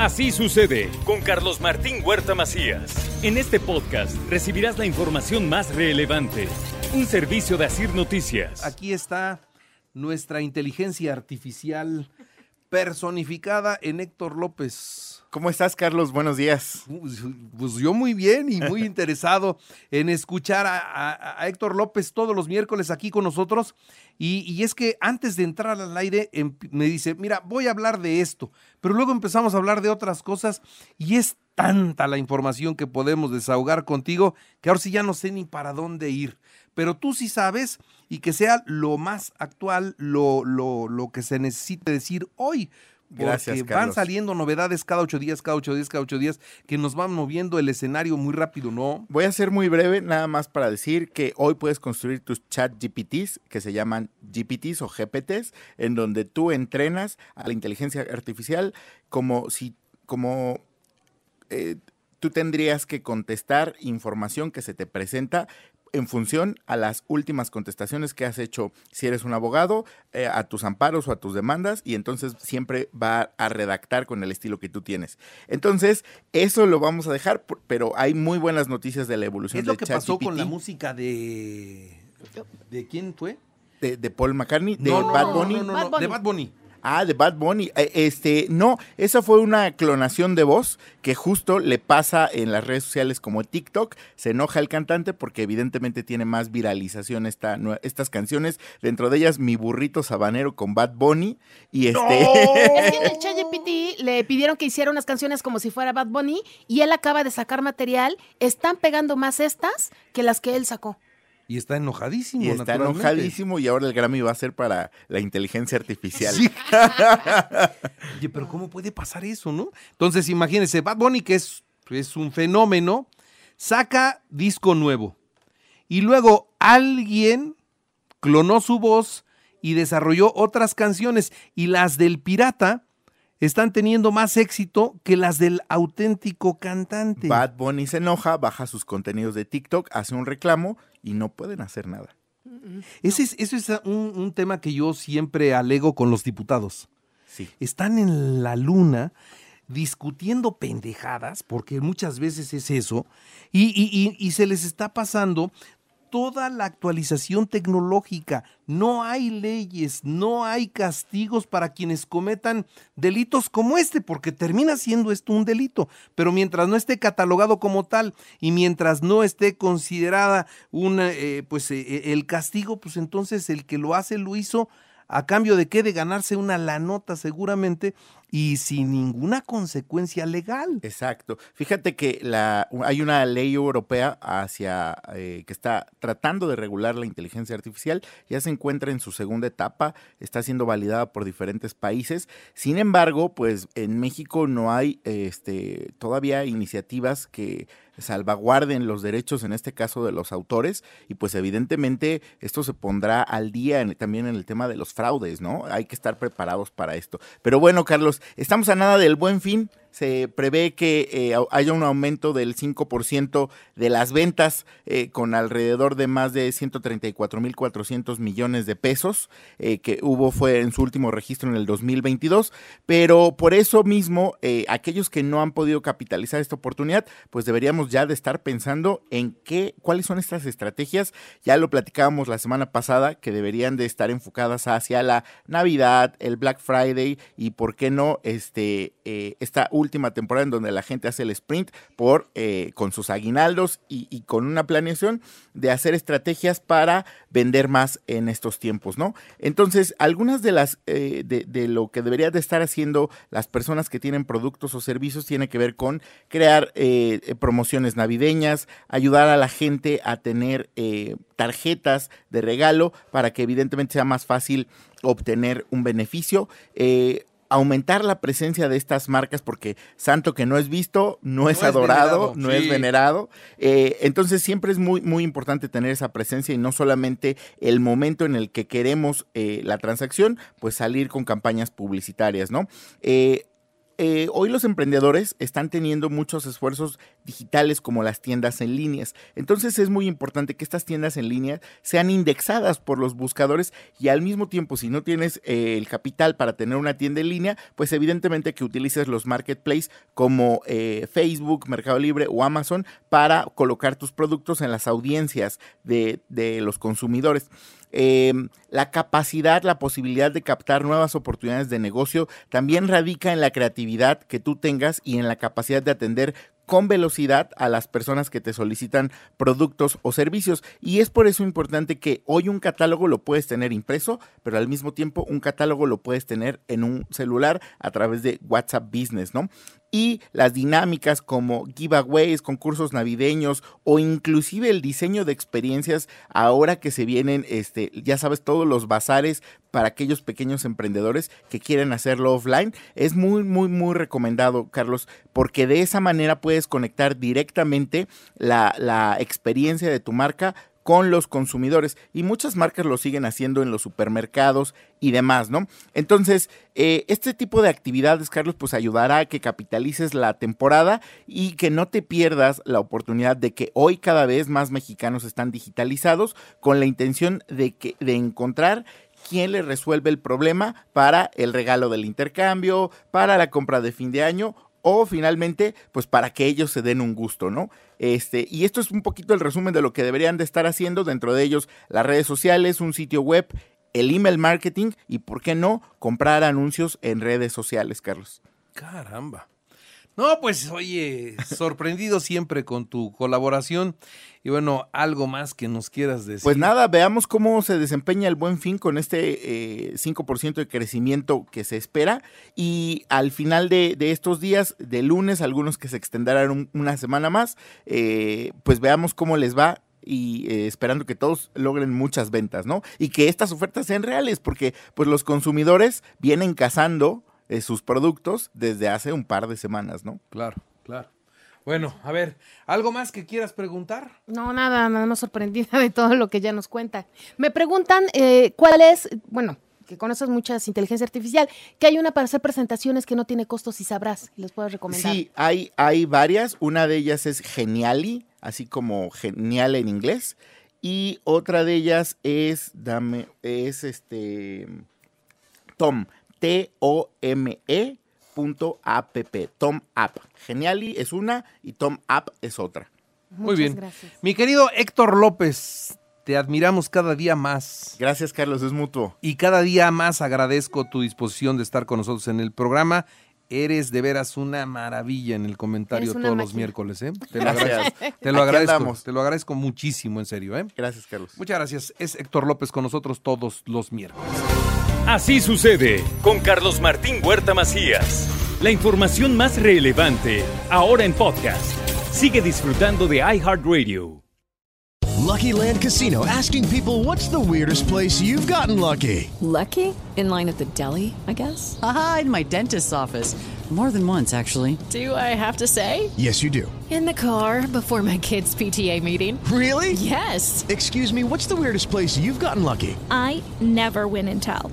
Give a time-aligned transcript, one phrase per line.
[0.00, 3.22] Así sucede con Carlos Martín Huerta Macías.
[3.22, 6.48] En este podcast recibirás la información más relevante.
[6.94, 8.64] Un servicio de Asir Noticias.
[8.64, 9.42] Aquí está
[9.92, 12.08] nuestra inteligencia artificial
[12.70, 15.09] personificada en Héctor López.
[15.30, 16.10] ¿Cómo estás, Carlos?
[16.10, 16.82] Buenos días.
[17.56, 19.58] Pues yo muy bien y muy interesado
[19.92, 23.76] en escuchar a, a- a Héctor López todos los miércoles aquí con nosotros.
[24.18, 27.70] Y, y es que antes de entrar al aire em- me dice, mira, voy a
[27.70, 30.62] hablar de esto, pero luego empezamos a hablar de otras cosas
[30.98, 35.30] y es tanta la información que podemos desahogar contigo que ahora sí ya no sé
[35.30, 36.38] ni para dónde ir.
[36.74, 37.78] Pero tú sí sabes
[38.08, 42.68] y que sea lo más actual, lo, lo, lo que se necesite decir hoy.
[43.10, 43.94] Porque Gracias, van Carlos.
[43.96, 47.58] saliendo novedades cada ocho días, cada ocho días, cada ocho días, que nos van moviendo
[47.58, 49.04] el escenario muy rápido, ¿no?
[49.08, 52.72] Voy a ser muy breve, nada más para decir que hoy puedes construir tus chat
[52.80, 58.74] GPTs, que se llaman GPTs o GPTs, en donde tú entrenas a la inteligencia artificial
[59.08, 59.74] como si,
[60.06, 60.60] como
[61.50, 61.76] eh,
[62.20, 65.48] tú tendrías que contestar información que se te presenta
[65.92, 70.44] en función a las últimas contestaciones que has hecho si eres un abogado, eh, a
[70.44, 74.58] tus amparos o a tus demandas, y entonces siempre va a redactar con el estilo
[74.58, 75.18] que tú tienes.
[75.48, 79.60] Entonces, eso lo vamos a dejar, por- pero hay muy buenas noticias de la evolución
[79.60, 81.96] Es lo de que pasó con la música de...
[82.70, 83.38] ¿De quién fue?
[83.80, 85.54] de, de Paul McCartney, de No, no, Bad no, Bunny.
[85.54, 86.00] No, no, Bad no, Bunny.
[86.02, 86.52] de Bad Bunny.
[86.82, 87.70] Ah, de Bad Bunny.
[87.76, 92.66] Eh, Este, no, esa fue una clonación de voz que justo le pasa en las
[92.66, 93.96] redes sociales como TikTok.
[94.16, 98.60] Se enoja el cantante porque evidentemente tiene más viralización esta, estas canciones.
[98.82, 101.38] Dentro de ellas, Mi burrito sabanero con Bad Bunny.
[101.72, 102.22] Y este.
[102.22, 106.06] Es que en el ChatGPT le pidieron que hiciera unas canciones como si fuera Bad
[106.08, 108.16] Bunny y él acaba de sacar material.
[108.38, 110.98] Están pegando más estas que las que él sacó.
[111.50, 112.44] Y está enojadísimo.
[112.44, 116.32] y está enojadísimo y ahora el Grammy va a ser para la inteligencia artificial.
[116.32, 116.48] Sí.
[118.18, 119.72] Oye, pero ¿cómo puede pasar eso, no?
[119.90, 123.08] Entonces, imagínense, Bad Bunny, que es, es un fenómeno,
[123.56, 125.16] saca disco nuevo.
[125.88, 127.56] Y luego alguien
[128.20, 129.24] clonó su voz
[129.60, 131.32] y desarrolló otras canciones.
[131.56, 132.84] Y las del pirata
[133.40, 137.26] están teniendo más éxito que las del auténtico cantante.
[137.28, 141.60] Bad Bunny se enoja, baja sus contenidos de TikTok, hace un reclamo y no pueden
[141.60, 142.14] hacer nada.
[143.02, 146.88] Ese es, eso es un, un tema que yo siempre alego con los diputados.
[147.26, 147.48] Sí.
[147.60, 149.12] están en la luna
[149.68, 153.06] discutiendo pendejadas, porque muchas veces es eso,
[153.52, 155.52] y, y- y- y se les está pasando
[156.10, 158.44] toda la actualización tecnológica.
[158.66, 162.66] No hay leyes, no hay castigos para quienes cometan
[162.96, 165.88] delitos como este, porque termina siendo esto un delito.
[166.14, 171.70] Pero mientras no esté catalogado como tal y mientras no esté considerada una, eh, pues,
[171.70, 174.68] eh, el castigo, pues entonces el que lo hace lo hizo
[175.10, 175.82] a cambio de qué?
[175.82, 177.94] De ganarse una la nota seguramente
[178.30, 180.80] y sin ninguna consecuencia legal.
[180.82, 181.38] Exacto.
[181.54, 187.06] Fíjate que la, hay una ley europea hacia eh, que está tratando de regular la
[187.06, 188.02] inteligencia artificial.
[188.28, 192.28] Ya se encuentra en su segunda etapa, está siendo validada por diferentes países.
[192.54, 197.68] Sin embargo, pues en México no hay este, todavía iniciativas que
[198.00, 203.22] salvaguarden los derechos, en este caso de los autores, y pues evidentemente esto se pondrá
[203.22, 205.64] al día también en el tema de los fraudes, ¿no?
[205.66, 207.20] Hay que estar preparados para esto.
[207.42, 209.70] Pero bueno, Carlos, estamos a nada del buen fin.
[209.90, 215.96] Se prevé que eh, haya un aumento del 5% de las ventas eh, con alrededor
[215.96, 221.50] de más de 134.400 millones de pesos eh, que hubo fue en su último registro
[221.50, 222.52] en el 2022.
[222.86, 224.34] Pero por eso mismo,
[224.68, 229.36] aquellos que no han podido capitalizar esta oportunidad, pues deberíamos ya de estar pensando en
[229.44, 231.12] qué, cuáles son estas estrategias.
[231.42, 236.36] Ya lo platicábamos la semana pasada, que deberían de estar enfocadas hacia la Navidad, el
[236.36, 241.24] Black Friday y, ¿por qué no, este, esta última temporada en donde la gente hace
[241.24, 245.22] el sprint por, eh, con sus aguinaldos y, con una planeación
[245.54, 249.14] de hacer estrategias para vender más en estos tiempos, ¿no?
[249.38, 253.88] Entonces, algunas de las, eh, de, de lo que deberían de estar haciendo las personas
[253.88, 259.28] que tienen productos o servicios tiene que ver con crear eh, eh, promociones navideñas, ayudar
[259.28, 264.68] a la gente a tener eh, tarjetas de regalo para que evidentemente sea más fácil
[265.02, 266.48] obtener un beneficio.
[266.74, 271.60] Eh, aumentar la presencia de estas marcas porque santo que no es visto, no es
[271.60, 272.56] No es adorado, venerado, no sí.
[272.56, 273.30] es venerado.
[273.58, 278.24] Eh, entonces siempre es muy, muy importante tener esa presencia y no solamente el momento
[278.24, 282.68] en el que queremos eh, la transacción, pues salir con campañas publicitarias, ¿no?
[283.02, 283.46] Eh,
[284.02, 289.14] eh, hoy los emprendedores están teniendo muchos esfuerzos digitales como las tiendas en líneas.
[289.34, 294.08] Entonces es muy importante que estas tiendas en línea sean indexadas por los buscadores y
[294.08, 297.58] al mismo tiempo si no tienes eh, el capital para tener una tienda en línea,
[297.74, 303.96] pues evidentemente que utilices los marketplaces como eh, Facebook, Mercado Libre o Amazon para colocar
[303.96, 307.50] tus productos en las audiencias de, de los consumidores.
[307.92, 308.32] Eh,
[308.70, 314.20] la capacidad, la posibilidad de captar nuevas oportunidades de negocio también radica en la creatividad
[314.22, 316.34] que tú tengas y en la capacidad de atender
[316.70, 320.62] con velocidad a las personas que te solicitan productos o servicios.
[320.80, 324.68] Y es por eso importante que hoy un catálogo lo puedes tener impreso, pero al
[324.68, 329.34] mismo tiempo un catálogo lo puedes tener en un celular a través de WhatsApp Business,
[329.34, 329.48] ¿no?
[329.90, 336.90] Y las dinámicas como giveaways, concursos navideños o inclusive el diseño de experiencias ahora que
[336.90, 342.34] se vienen, este, ya sabes, todos los bazares para aquellos pequeños emprendedores que quieren hacerlo
[342.34, 348.74] offline, es muy, muy, muy recomendado, Carlos, porque de esa manera puedes conectar directamente la,
[348.78, 350.54] la experiencia de tu marca
[350.90, 355.68] con los consumidores y muchas marcas lo siguen haciendo en los supermercados y demás, ¿no?
[355.94, 361.52] Entonces, eh, este tipo de actividades, Carlos, pues ayudará a que capitalices la temporada y
[361.52, 366.34] que no te pierdas la oportunidad de que hoy cada vez más mexicanos están digitalizados
[366.58, 368.84] con la intención de, que, de encontrar
[369.28, 374.10] quién le resuelve el problema para el regalo del intercambio, para la compra de fin
[374.10, 377.70] de año o finalmente, pues para que ellos se den un gusto, ¿no?
[377.98, 381.04] Este, y esto es un poquito el resumen de lo que deberían de estar haciendo,
[381.04, 383.46] dentro de ellos las redes sociales, un sitio web,
[383.92, 388.42] el email marketing y, ¿por qué no?, comprar anuncios en redes sociales, Carlos.
[388.72, 389.48] Caramba.
[390.16, 393.96] No, pues oye, sorprendido siempre con tu colaboración.
[394.42, 396.44] Y bueno, algo más que nos quieras decir.
[396.44, 401.46] Pues nada, veamos cómo se desempeña el buen fin con este eh, 5% de crecimiento
[401.50, 402.22] que se espera.
[402.56, 406.96] Y al final de, de, estos días, de lunes, algunos que se extenderán un, una
[406.96, 412.30] semana más, eh, pues veamos cómo les va y eh, esperando que todos logren muchas
[412.30, 412.82] ventas, ¿no?
[412.98, 418.48] Y que estas ofertas sean reales, porque pues los consumidores vienen cazando eh, sus productos
[418.54, 420.20] desde hace un par de semanas, ¿no?
[420.30, 421.08] Claro, claro.
[421.64, 424.12] Bueno, a ver, ¿algo más que quieras preguntar?
[424.28, 427.06] No, nada, nada más sorprendida de todo lo que ya nos cuenta.
[427.38, 431.48] Me preguntan eh, cuál es, bueno, que conoces muchas inteligencia artificial,
[431.80, 435.12] que hay una para hacer presentaciones que no tiene costos y sabrás, les puedo recomendar.
[435.12, 436.56] Sí, hay, hay varias.
[436.60, 440.36] Una de ellas es Geniali, así como genial en inglés.
[440.82, 444.68] Y otra de ellas es, dame, es este,
[445.76, 446.06] Tom,
[446.40, 448.00] T-O-M-E
[448.34, 449.16] punto app,
[449.58, 450.16] Tom App.
[450.46, 452.90] Geniali es una y Tom App es otra.
[453.30, 453.74] Muy bien.
[453.76, 454.12] gracias.
[454.22, 457.96] Mi querido Héctor López, te admiramos cada día más.
[457.98, 459.16] Gracias, Carlos, es mutuo.
[459.20, 463.06] Y cada día más agradezco tu disposición de estar con nosotros en el programa.
[463.52, 467.12] Eres de veras una maravilla en el comentario todos los miércoles, ¿eh?
[467.32, 467.92] Te lo agradezco.
[468.20, 468.72] Te lo agradezco.
[468.76, 469.02] andamos.
[469.02, 470.66] Te lo agradezco muchísimo, en serio, ¿eh?
[470.76, 471.36] Gracias, Carlos.
[471.36, 471.94] Muchas gracias.
[471.98, 474.49] Es Héctor López con nosotros todos los miércoles.
[475.10, 478.28] Así sucede con Carlos Martín Huerta Macías.
[478.62, 481.74] La información más relevante ahora en podcast.
[482.12, 484.22] Sigue disfrutando de iHeartRadio.
[485.18, 489.28] Lucky Land Casino asking people what's the weirdest place you've gotten lucky?
[489.40, 489.96] Lucky?
[490.16, 491.76] In line at the deli, I guess?
[491.82, 493.34] Aha, in my dentist's office.
[493.70, 494.78] More than once, actually.
[494.90, 496.10] Do I have to say?
[496.16, 496.70] Yes, you do.
[496.90, 499.38] In the car before my kids' PTA meeting.
[499.44, 499.92] Really?
[499.92, 500.64] Yes.
[500.68, 502.96] Excuse me, what's the weirdest place you've gotten lucky?
[503.12, 504.72] I never win and tell.